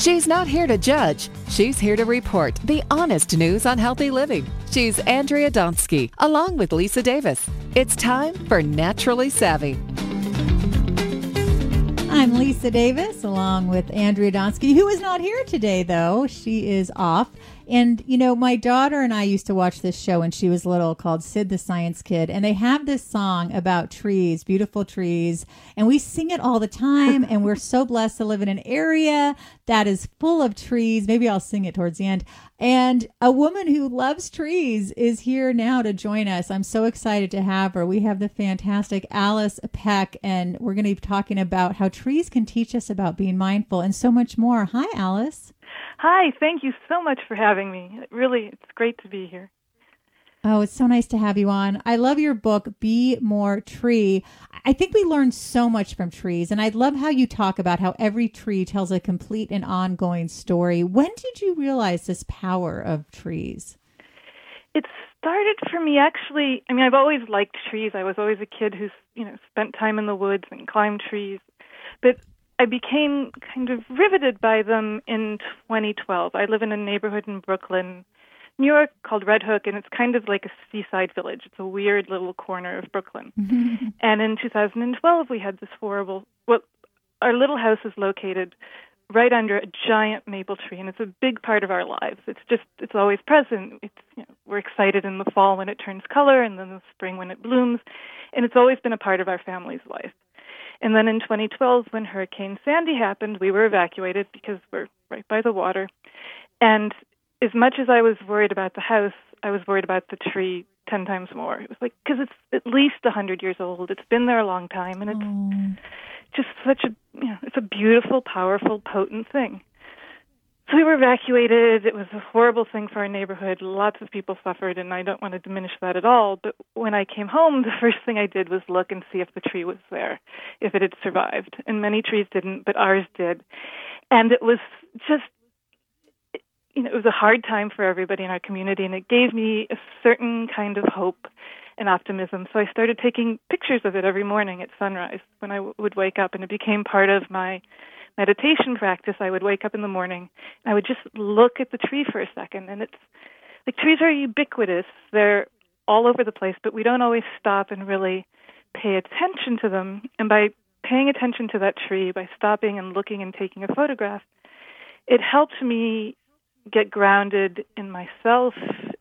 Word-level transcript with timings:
She's 0.00 0.26
not 0.26 0.48
here 0.48 0.66
to 0.66 0.78
judge. 0.78 1.28
She's 1.50 1.78
here 1.78 1.94
to 1.94 2.06
report 2.06 2.54
the 2.64 2.82
honest 2.90 3.36
news 3.36 3.66
on 3.66 3.76
healthy 3.76 4.10
living. 4.10 4.46
She's 4.70 4.98
Andrea 5.00 5.50
Donsky, 5.50 6.10
along 6.16 6.56
with 6.56 6.72
Lisa 6.72 7.02
Davis. 7.02 7.46
It's 7.74 7.94
time 7.96 8.32
for 8.46 8.62
Naturally 8.62 9.28
Savvy. 9.28 9.76
I'm 12.08 12.32
Lisa 12.32 12.70
Davis, 12.70 13.24
along 13.24 13.68
with 13.68 13.92
Andrea 13.92 14.32
Donsky, 14.32 14.72
who 14.72 14.88
is 14.88 15.02
not 15.02 15.20
here 15.20 15.44
today, 15.44 15.82
though. 15.82 16.26
She 16.26 16.70
is 16.70 16.90
off. 16.96 17.28
And, 17.70 18.02
you 18.04 18.18
know, 18.18 18.34
my 18.34 18.56
daughter 18.56 19.00
and 19.00 19.14
I 19.14 19.22
used 19.22 19.46
to 19.46 19.54
watch 19.54 19.80
this 19.80 19.96
show 19.96 20.20
when 20.20 20.32
she 20.32 20.48
was 20.48 20.66
little 20.66 20.96
called 20.96 21.22
Sid 21.22 21.48
the 21.48 21.56
Science 21.56 22.02
Kid. 22.02 22.28
And 22.28 22.44
they 22.44 22.54
have 22.54 22.84
this 22.84 23.04
song 23.04 23.52
about 23.52 23.92
trees, 23.92 24.42
beautiful 24.42 24.84
trees. 24.84 25.46
And 25.76 25.86
we 25.86 25.98
sing 25.98 26.30
it 26.30 26.40
all 26.40 26.58
the 26.58 26.66
time. 26.66 27.24
and 27.30 27.44
we're 27.44 27.54
so 27.54 27.84
blessed 27.84 28.18
to 28.18 28.24
live 28.24 28.42
in 28.42 28.48
an 28.48 28.58
area 28.66 29.36
that 29.66 29.86
is 29.86 30.08
full 30.18 30.42
of 30.42 30.56
trees. 30.56 31.06
Maybe 31.06 31.28
I'll 31.28 31.38
sing 31.38 31.64
it 31.64 31.74
towards 31.74 31.98
the 31.98 32.06
end. 32.06 32.24
And 32.58 33.06
a 33.20 33.30
woman 33.30 33.68
who 33.68 33.88
loves 33.88 34.28
trees 34.28 34.90
is 34.92 35.20
here 35.20 35.52
now 35.52 35.80
to 35.80 35.92
join 35.92 36.28
us. 36.28 36.50
I'm 36.50 36.64
so 36.64 36.84
excited 36.84 37.30
to 37.30 37.42
have 37.42 37.74
her. 37.74 37.86
We 37.86 38.00
have 38.00 38.18
the 38.18 38.28
fantastic 38.28 39.06
Alice 39.10 39.60
Peck, 39.72 40.16
and 40.22 40.58
we're 40.58 40.74
going 40.74 40.84
to 40.84 40.94
be 40.94 41.00
talking 41.00 41.38
about 41.38 41.76
how 41.76 41.88
trees 41.88 42.28
can 42.28 42.44
teach 42.44 42.74
us 42.74 42.90
about 42.90 43.16
being 43.16 43.38
mindful 43.38 43.80
and 43.80 43.94
so 43.94 44.10
much 44.10 44.36
more. 44.36 44.66
Hi, 44.66 44.86
Alice. 44.94 45.52
Hi, 46.02 46.32
thank 46.40 46.62
you 46.62 46.72
so 46.88 47.02
much 47.02 47.20
for 47.28 47.34
having 47.34 47.70
me. 47.70 48.00
Really, 48.10 48.48
it's 48.50 48.72
great 48.74 48.96
to 49.02 49.08
be 49.08 49.26
here. 49.26 49.50
Oh, 50.42 50.62
it's 50.62 50.72
so 50.72 50.86
nice 50.86 51.06
to 51.08 51.18
have 51.18 51.36
you 51.36 51.50
on. 51.50 51.82
I 51.84 51.96
love 51.96 52.18
your 52.18 52.32
book, 52.32 52.80
Be 52.80 53.18
More 53.20 53.60
Tree. 53.60 54.24
I 54.64 54.72
think 54.72 54.94
we 54.94 55.04
learn 55.04 55.30
so 55.30 55.68
much 55.68 55.94
from 55.94 56.10
trees, 56.10 56.50
and 56.50 56.58
I 56.58 56.70
love 56.70 56.96
how 56.96 57.10
you 57.10 57.26
talk 57.26 57.58
about 57.58 57.80
how 57.80 57.94
every 57.98 58.30
tree 58.30 58.64
tells 58.64 58.90
a 58.90 58.98
complete 58.98 59.50
and 59.50 59.62
ongoing 59.62 60.28
story. 60.28 60.82
When 60.82 61.10
did 61.18 61.42
you 61.42 61.54
realize 61.54 62.06
this 62.06 62.24
power 62.26 62.80
of 62.80 63.10
trees? 63.10 63.76
It 64.74 64.86
started 65.18 65.56
for 65.70 65.80
me 65.80 65.98
actually. 65.98 66.62
I 66.70 66.72
mean, 66.72 66.86
I've 66.86 66.94
always 66.94 67.28
liked 67.28 67.58
trees. 67.68 67.92
I 67.92 68.04
was 68.04 68.14
always 68.16 68.38
a 68.40 68.46
kid 68.46 68.74
who's, 68.74 68.90
you 69.14 69.26
know, 69.26 69.36
spent 69.50 69.74
time 69.78 69.98
in 69.98 70.06
the 70.06 70.14
woods 70.14 70.44
and 70.50 70.66
climbed 70.66 71.02
trees. 71.10 71.40
But 72.00 72.16
I 72.60 72.66
became 72.66 73.32
kind 73.54 73.70
of 73.70 73.80
riveted 73.88 74.38
by 74.38 74.60
them 74.60 75.00
in 75.06 75.38
2012. 75.68 76.34
I 76.34 76.44
live 76.44 76.60
in 76.60 76.72
a 76.72 76.76
neighborhood 76.76 77.24
in 77.26 77.40
Brooklyn, 77.40 78.04
New 78.58 78.66
York 78.66 78.90
called 79.02 79.26
Red 79.26 79.42
Hook, 79.42 79.62
and 79.64 79.78
it's 79.78 79.88
kind 79.96 80.14
of 80.14 80.28
like 80.28 80.44
a 80.44 80.50
seaside 80.70 81.10
village. 81.14 81.40
It's 81.46 81.58
a 81.58 81.64
weird 81.64 82.10
little 82.10 82.34
corner 82.34 82.76
of 82.76 82.92
Brooklyn. 82.92 83.32
and 84.02 84.20
in 84.20 84.36
2012, 84.42 85.30
we 85.30 85.38
had 85.38 85.58
this 85.60 85.70
horrible. 85.80 86.26
Well, 86.46 86.58
our 87.22 87.32
little 87.32 87.56
house 87.56 87.78
is 87.82 87.94
located 87.96 88.54
right 89.10 89.32
under 89.32 89.56
a 89.56 89.66
giant 89.88 90.28
maple 90.28 90.56
tree, 90.56 90.78
and 90.78 90.90
it's 90.90 91.00
a 91.00 91.06
big 91.06 91.40
part 91.40 91.64
of 91.64 91.70
our 91.70 91.86
lives. 91.86 92.20
It's 92.26 92.40
just 92.50 92.62
it's 92.78 92.94
always 92.94 93.20
present. 93.26 93.80
It's 93.82 93.94
you 94.16 94.24
know, 94.24 94.34
we're 94.46 94.58
excited 94.58 95.06
in 95.06 95.16
the 95.16 95.30
fall 95.34 95.56
when 95.56 95.70
it 95.70 95.80
turns 95.82 96.02
color, 96.12 96.42
and 96.42 96.58
then 96.58 96.68
the 96.68 96.82
spring 96.94 97.16
when 97.16 97.30
it 97.30 97.42
blooms, 97.42 97.80
and 98.34 98.44
it's 98.44 98.54
always 98.54 98.78
been 98.82 98.92
a 98.92 98.98
part 98.98 99.22
of 99.22 99.28
our 99.28 99.38
family's 99.38 99.80
life. 99.88 100.12
And 100.82 100.94
then 100.94 101.08
in 101.08 101.20
2012, 101.20 101.86
when 101.90 102.04
Hurricane 102.04 102.58
Sandy 102.64 102.96
happened, 102.96 103.38
we 103.38 103.50
were 103.50 103.66
evacuated 103.66 104.26
because 104.32 104.58
we're 104.72 104.88
right 105.10 105.26
by 105.28 105.42
the 105.42 105.52
water. 105.52 105.88
And 106.60 106.94
as 107.42 107.50
much 107.54 107.74
as 107.80 107.88
I 107.88 108.02
was 108.02 108.16
worried 108.26 108.52
about 108.52 108.74
the 108.74 108.80
house, 108.80 109.12
I 109.42 109.50
was 109.50 109.60
worried 109.66 109.84
about 109.84 110.04
the 110.08 110.16
tree 110.16 110.66
10 110.88 111.04
times 111.04 111.28
more. 111.34 111.60
It 111.60 111.68
was 111.68 111.78
like, 111.80 111.92
because 112.04 112.20
it's 112.20 112.32
at 112.52 112.66
least 112.66 112.96
a 113.04 113.08
100 113.08 113.42
years 113.42 113.56
old. 113.60 113.90
It's 113.90 114.04
been 114.08 114.26
there 114.26 114.40
a 114.40 114.46
long 114.46 114.68
time. 114.68 115.02
And 115.02 115.10
it's 115.10 115.20
oh. 115.22 115.84
just 116.34 116.48
such 116.66 116.84
a, 116.84 116.94
you 117.18 117.28
know, 117.28 117.38
it's 117.42 117.56
a 117.56 117.62
beautiful, 117.62 118.22
powerful, 118.22 118.80
potent 118.80 119.30
thing. 119.30 119.62
So 120.70 120.76
we 120.76 120.84
were 120.84 120.94
evacuated. 120.94 121.84
It 121.84 121.94
was 121.94 122.06
a 122.12 122.20
horrible 122.20 122.64
thing 122.70 122.86
for 122.86 123.00
our 123.00 123.08
neighborhood. 123.08 123.58
Lots 123.60 123.96
of 124.00 124.10
people 124.10 124.36
suffered, 124.44 124.78
and 124.78 124.94
I 124.94 125.02
don't 125.02 125.20
want 125.20 125.32
to 125.32 125.40
diminish 125.40 125.72
that 125.80 125.96
at 125.96 126.04
all. 126.04 126.38
But 126.40 126.54
when 126.74 126.94
I 126.94 127.04
came 127.04 127.26
home, 127.26 127.62
the 127.62 127.72
first 127.80 127.96
thing 128.06 128.18
I 128.18 128.26
did 128.26 128.48
was 128.48 128.60
look 128.68 128.92
and 128.92 129.02
see 129.12 129.18
if 129.18 129.28
the 129.34 129.40
tree 129.40 129.64
was 129.64 129.78
there, 129.90 130.20
if 130.60 130.74
it 130.74 130.82
had 130.82 130.92
survived. 131.02 131.56
And 131.66 131.82
many 131.82 132.02
trees 132.02 132.26
didn't, 132.32 132.64
but 132.64 132.76
ours 132.76 133.04
did. 133.16 133.40
And 134.12 134.30
it 134.30 134.42
was 134.42 134.58
just, 135.08 135.24
you 136.74 136.84
know, 136.84 136.90
it 136.90 136.94
was 136.94 137.06
a 137.06 137.10
hard 137.10 137.42
time 137.42 137.70
for 137.74 137.84
everybody 137.84 138.22
in 138.22 138.30
our 138.30 138.40
community, 138.40 138.84
and 138.84 138.94
it 138.94 139.08
gave 139.08 139.34
me 139.34 139.66
a 139.70 139.76
certain 140.04 140.46
kind 140.54 140.78
of 140.78 140.84
hope 140.84 141.26
and 141.78 141.88
optimism. 141.88 142.46
So 142.52 142.60
I 142.60 142.66
started 142.70 143.00
taking 143.02 143.40
pictures 143.50 143.80
of 143.84 143.96
it 143.96 144.04
every 144.04 144.24
morning 144.24 144.62
at 144.62 144.68
sunrise 144.78 145.20
when 145.40 145.50
I 145.50 145.56
w- 145.56 145.74
would 145.78 145.96
wake 145.96 146.18
up, 146.20 146.34
and 146.34 146.44
it 146.44 146.50
became 146.50 146.84
part 146.84 147.08
of 147.08 147.28
my 147.28 147.60
meditation 148.20 148.76
practice, 148.76 149.14
I 149.18 149.30
would 149.30 149.42
wake 149.42 149.64
up 149.64 149.74
in 149.74 149.80
the 149.80 149.88
morning 149.88 150.28
and 150.62 150.70
I 150.70 150.74
would 150.74 150.86
just 150.86 151.00
look 151.14 151.52
at 151.58 151.70
the 151.70 151.78
tree 151.78 152.04
for 152.12 152.20
a 152.20 152.28
second. 152.34 152.68
And 152.68 152.82
it's 152.82 153.00
like 153.66 153.76
trees 153.76 153.98
are 154.02 154.10
ubiquitous, 154.10 154.84
they're 155.10 155.46
all 155.88 156.06
over 156.06 156.22
the 156.22 156.32
place, 156.32 156.54
but 156.62 156.74
we 156.74 156.82
don't 156.82 157.00
always 157.00 157.22
stop 157.38 157.70
and 157.70 157.88
really 157.88 158.26
pay 158.74 158.96
attention 158.96 159.56
to 159.62 159.70
them. 159.70 160.02
And 160.18 160.28
by 160.28 160.48
paying 160.84 161.08
attention 161.08 161.48
to 161.52 161.58
that 161.60 161.74
tree, 161.88 162.12
by 162.12 162.28
stopping 162.36 162.78
and 162.78 162.92
looking 162.92 163.22
and 163.22 163.32
taking 163.32 163.64
a 163.64 163.74
photograph, 163.74 164.22
it 165.06 165.20
helped 165.22 165.62
me 165.62 166.14
get 166.70 166.90
grounded 166.90 167.64
in 167.78 167.90
myself, 167.90 168.52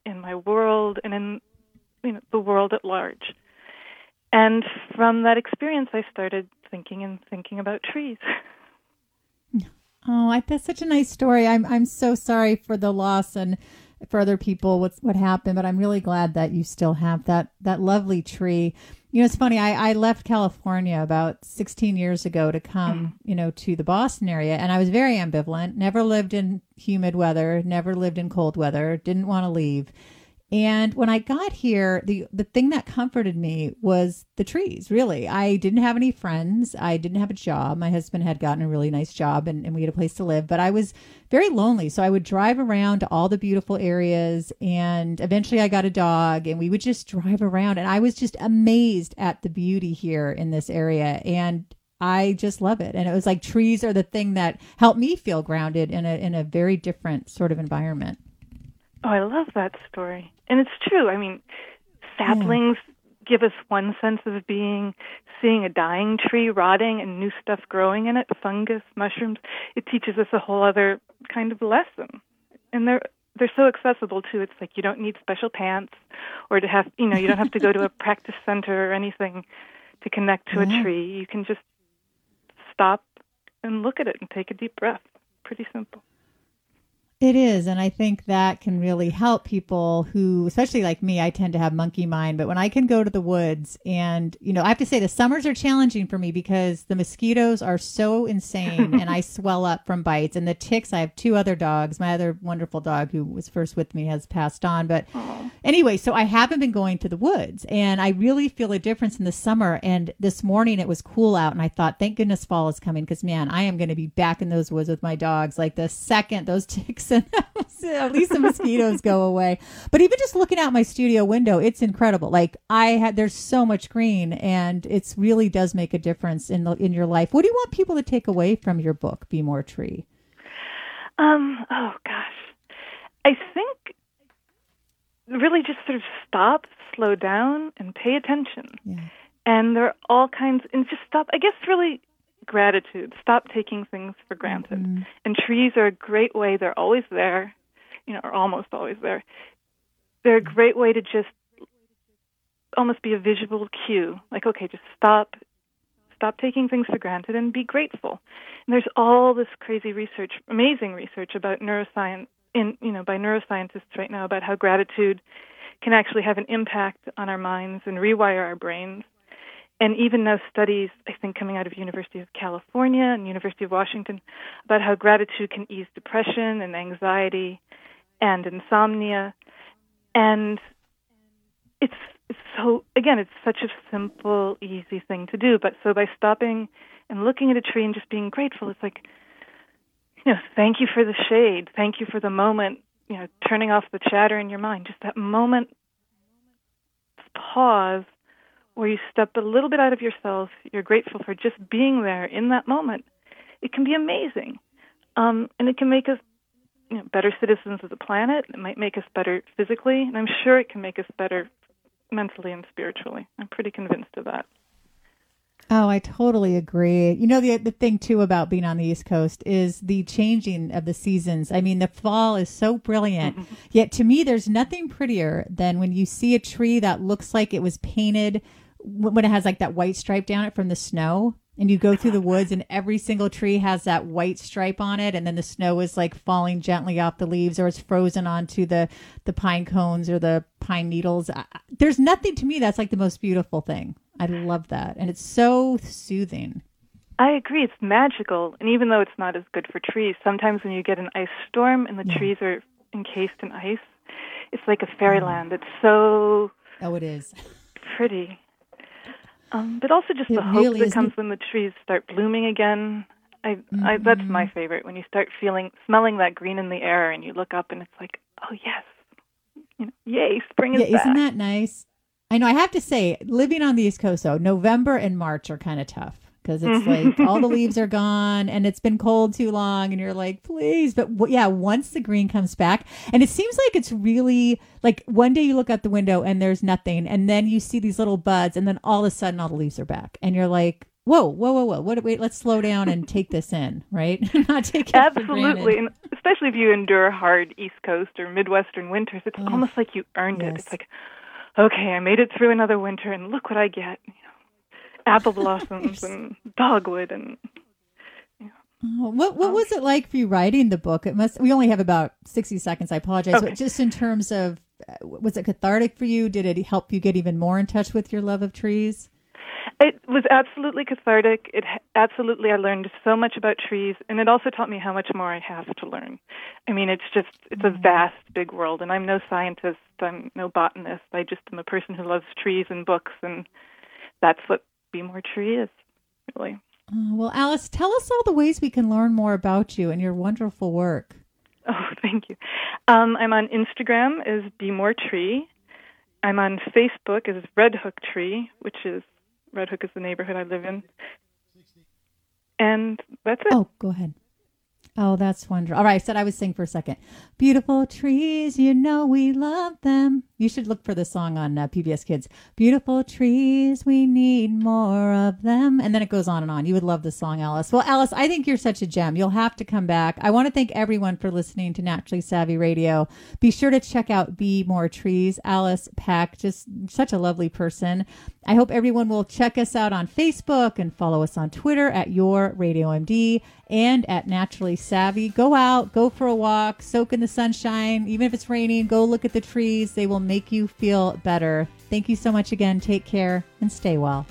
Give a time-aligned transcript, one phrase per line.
[0.05, 1.41] in my world, and in
[2.05, 3.33] you know, the world at large.
[4.31, 4.63] And
[4.95, 8.17] from that experience, I started thinking and thinking about trees.
[10.07, 11.45] Oh, I, that's such a nice story.
[11.45, 13.57] I'm I'm so sorry for the loss and
[14.07, 17.51] for other people what's what happened, but I'm really glad that you still have that
[17.61, 18.73] that lovely tree.
[19.11, 19.57] You know, it's funny.
[19.57, 23.13] I, I left California about 16 years ago to come, mm.
[23.23, 25.75] you know, to the Boston area, and I was very ambivalent.
[25.75, 27.61] Never lived in humid weather.
[27.65, 28.97] Never lived in cold weather.
[29.03, 29.91] Didn't want to leave.
[30.51, 35.27] And when I got here, the the thing that comforted me was the trees, really.
[35.27, 36.75] I didn't have any friends.
[36.79, 37.77] I didn't have a job.
[37.77, 40.23] My husband had gotten a really nice job and, and we had a place to
[40.23, 40.93] live, but I was
[41.29, 41.87] very lonely.
[41.89, 45.91] So I would drive around to all the beautiful areas and eventually I got a
[45.91, 49.93] dog and we would just drive around and I was just amazed at the beauty
[49.93, 51.21] here in this area.
[51.25, 51.65] And
[52.01, 52.95] I just love it.
[52.95, 56.15] And it was like trees are the thing that helped me feel grounded in a
[56.15, 58.17] in a very different sort of environment.
[59.03, 60.31] Oh, I love that story.
[60.47, 61.09] And it's true.
[61.09, 61.41] I mean,
[62.17, 62.77] saplings
[63.25, 64.93] give us one sense of being,
[65.41, 69.37] seeing a dying tree rotting and new stuff growing in it, fungus, mushrooms,
[69.75, 70.99] it teaches us a whole other
[71.33, 72.21] kind of lesson.
[72.73, 73.01] And they're
[73.37, 74.41] they're so accessible too.
[74.41, 75.93] It's like you don't need special pants
[76.49, 78.93] or to have you know, you don't have to go to a practice center or
[78.93, 79.45] anything
[80.01, 81.05] to connect to a tree.
[81.05, 81.61] You can just
[82.73, 83.03] stop
[83.63, 85.01] and look at it and take a deep breath.
[85.43, 86.03] Pretty simple.
[87.21, 87.67] It is.
[87.67, 91.59] And I think that can really help people who, especially like me, I tend to
[91.59, 92.37] have monkey mind.
[92.37, 95.01] But when I can go to the woods and, you know, I have to say
[95.01, 99.65] the summers are challenging for me because the mosquitoes are so insane and I swell
[99.65, 100.37] up from bites.
[100.37, 101.99] And the ticks, I have two other dogs.
[101.99, 104.87] My other wonderful dog who was first with me has passed on.
[104.87, 105.51] But Aww.
[105.65, 109.19] anyway, so I haven't been going to the woods and I really feel a difference
[109.19, 109.81] in the summer.
[109.83, 113.03] And this morning it was cool out and I thought, thank goodness fall is coming
[113.03, 115.57] because, man, I am going to be back in those woods with my dogs.
[115.57, 117.25] Like the second those ticks and
[117.85, 119.59] at least the mosquitoes go away.
[119.91, 122.29] But even just looking out my studio window, it's incredible.
[122.29, 126.63] Like I had, there's so much green, and it's really does make a difference in
[126.63, 127.33] the, in your life.
[127.33, 130.05] What do you want people to take away from your book, Be More Tree?
[131.17, 132.25] Um, oh gosh.
[133.25, 133.95] I think
[135.27, 136.65] really just sort of stop,
[136.95, 138.67] slow down, and pay attention.
[138.85, 138.99] Yeah.
[139.45, 141.27] And there are all kinds, and just stop.
[141.33, 142.01] I guess really
[142.49, 143.13] gratitude.
[143.21, 144.79] Stop taking things for granted.
[144.79, 145.03] Mm-hmm.
[145.23, 146.57] And trees are a great way.
[146.57, 147.53] They're always there,
[148.07, 149.23] you know, or almost always there.
[150.23, 151.29] They're a great way to just
[152.75, 154.19] almost be a visual cue.
[154.31, 155.35] Like, okay, just stop,
[156.15, 158.19] stop taking things for granted, and be grateful.
[158.65, 163.95] And there's all this crazy research, amazing research about neuroscience in you know by neuroscientists
[163.95, 165.21] right now about how gratitude
[165.83, 169.03] can actually have an impact on our minds and rewire our brains.
[169.81, 173.71] And even now studies, I think, coming out of University of California and University of
[173.71, 174.19] Washington
[174.65, 177.61] about how gratitude can ease depression and anxiety
[178.19, 179.33] and insomnia.
[180.13, 180.59] And
[181.79, 181.93] it's,
[182.29, 185.57] it's so again, it's such a simple, easy thing to do.
[185.61, 186.67] But so by stopping
[187.09, 188.99] and looking at a tree and just being grateful, it's like
[190.25, 191.69] you know, thank you for the shade.
[191.75, 194.87] Thank you for the moment, you know, turning off the chatter in your mind.
[194.87, 195.69] Just that moment,
[197.53, 198.03] pause
[198.79, 200.49] where you step a little bit out of yourself.
[200.71, 203.03] You're grateful for just being there in that moment.
[203.61, 204.57] It can be amazing.
[205.17, 206.17] Um, and it can make us
[206.89, 208.45] you know, better citizens of the planet.
[208.47, 211.49] It might make us better physically, and I'm sure it can make us better
[212.09, 213.27] mentally and spiritually.
[213.37, 214.45] I'm pretty convinced of that.
[215.69, 217.11] Oh, I totally agree.
[217.11, 220.71] You know, the the thing too about being on the East Coast is the changing
[220.71, 221.51] of the seasons.
[221.51, 223.37] I mean, the fall is so brilliant.
[223.37, 223.55] Mm-hmm.
[223.71, 227.53] Yet to me, there's nothing prettier than when you see a tree that looks like
[227.53, 228.41] it was painted
[228.91, 231.35] when it has like that white stripe down it from the snow.
[231.57, 235.01] And you go through the woods, and every single tree has that white stripe on
[235.01, 238.25] it, and then the snow is like falling gently off the leaves, or it's frozen
[238.25, 238.87] onto the
[239.25, 241.29] the pine cones or the pine needles.
[241.77, 243.97] There's nothing to me that's like the most beautiful thing.
[244.19, 244.95] I love that.
[244.97, 246.61] And it's so soothing.
[247.19, 247.63] I agree.
[247.63, 248.55] It's magical.
[248.61, 251.27] And even though it's not as good for trees, sometimes when you get an ice
[251.49, 252.17] storm and the yeah.
[252.17, 252.63] trees are
[252.93, 253.77] encased in ice,
[254.53, 254.99] it's like a mm-hmm.
[254.99, 255.51] fairyland.
[255.51, 256.51] It's so.
[256.81, 257.33] Oh, it is.
[257.97, 258.39] Pretty.
[259.51, 262.45] Um, but also just it the hope really that comes when the trees start blooming
[262.45, 263.05] again.
[263.43, 263.85] I, mm-hmm.
[263.85, 264.53] I, that's my mm-hmm.
[264.53, 264.85] favorite.
[264.85, 267.81] When you start feeling, smelling that green in the air, and you look up, and
[267.81, 268.83] it's like, oh yes,
[269.77, 271.05] you know, yay, spring is yeah, back.
[271.05, 271.85] Isn't that nice?
[272.31, 275.49] I know I have to say, living on the East Coast, though, November and March
[275.49, 277.19] are kind of tough because it's mm-hmm.
[277.19, 280.41] like all the leaves are gone and it's been cold too long, and you're like,
[280.41, 280.95] please.
[280.95, 285.03] But w- yeah, once the green comes back, and it seems like it's really like
[285.05, 287.99] one day you look out the window and there's nothing, and then you see these
[287.99, 290.47] little buds, and then all of a sudden all the leaves are back, and you're
[290.47, 291.81] like, whoa, whoa, whoa, whoa.
[291.81, 294.27] What, wait, let's slow down and take this in, right?
[294.47, 295.77] Not take it Absolutely.
[295.77, 299.93] And especially if you endure hard East Coast or Midwestern winters, it's oh, almost like
[299.93, 300.49] you earned yes.
[300.49, 300.59] it.
[300.59, 300.87] It's like,
[301.59, 304.29] okay, I made it through another winter, and look what I get: you know,
[305.05, 307.37] apple blossoms and dogwood and.
[308.81, 311.05] Oh, what what was it like for you writing the book?
[311.05, 311.41] It must.
[311.41, 312.93] We only have about sixty seconds.
[312.93, 313.49] I apologize, okay.
[313.49, 316.29] but just in terms of, uh, was it cathartic for you?
[316.29, 319.09] Did it help you get even more in touch with your love of trees?
[319.81, 321.49] It was absolutely cathartic.
[321.53, 321.63] It
[321.95, 325.33] absolutely I learned so much about trees, and it also taught me how much more
[325.33, 326.19] I have to learn.
[326.67, 327.81] I mean, it's just it's a mm.
[327.81, 329.77] vast, big world, and I'm no scientist.
[330.01, 331.03] I'm no botanist.
[331.13, 333.47] I just am a person who loves trees and books, and
[334.21, 335.69] that's what Be More Tree is,
[336.35, 336.59] really.
[336.91, 340.01] Uh, well, Alice, tell us all the ways we can learn more about you and
[340.01, 341.15] your wonderful work.
[341.67, 342.35] Oh, thank you.
[342.87, 345.47] Um, I'm on Instagram as Be More Tree.
[346.23, 349.03] I'm on Facebook as Red Hook Tree, which is
[349.53, 350.81] Red Hook is the neighborhood I live in.
[352.57, 353.47] And that's it.
[353.51, 354.15] Oh, go ahead.
[355.01, 355.77] Oh, that's wonderful.
[355.77, 356.97] All right, I said I would sing for a second.
[357.37, 360.23] Beautiful trees, you know we love them.
[360.37, 362.27] You should look for the song on uh, PBS Kids.
[362.57, 365.79] Beautiful trees, we need more of them.
[365.79, 366.65] And then it goes on and on.
[366.65, 367.71] You would love the song, Alice.
[367.71, 369.15] Well, Alice, I think you're such a gem.
[369.15, 370.17] You'll have to come back.
[370.19, 373.07] I want to thank everyone for listening to Naturally Savvy Radio.
[373.39, 375.39] Be sure to check out Be More Trees.
[375.45, 378.05] Alice Peck, just such a lovely person.
[378.45, 382.11] I hope everyone will check us out on Facebook and follow us on Twitter at
[382.11, 385.29] Your Radio MD and at Naturally Savvy.
[385.29, 388.07] Go out, go for a walk, soak in the sunshine.
[388.07, 389.91] Even if it's raining, go look at the trees.
[389.91, 391.67] They will make you feel better.
[391.89, 392.79] Thank you so much again.
[392.79, 394.25] Take care and stay well.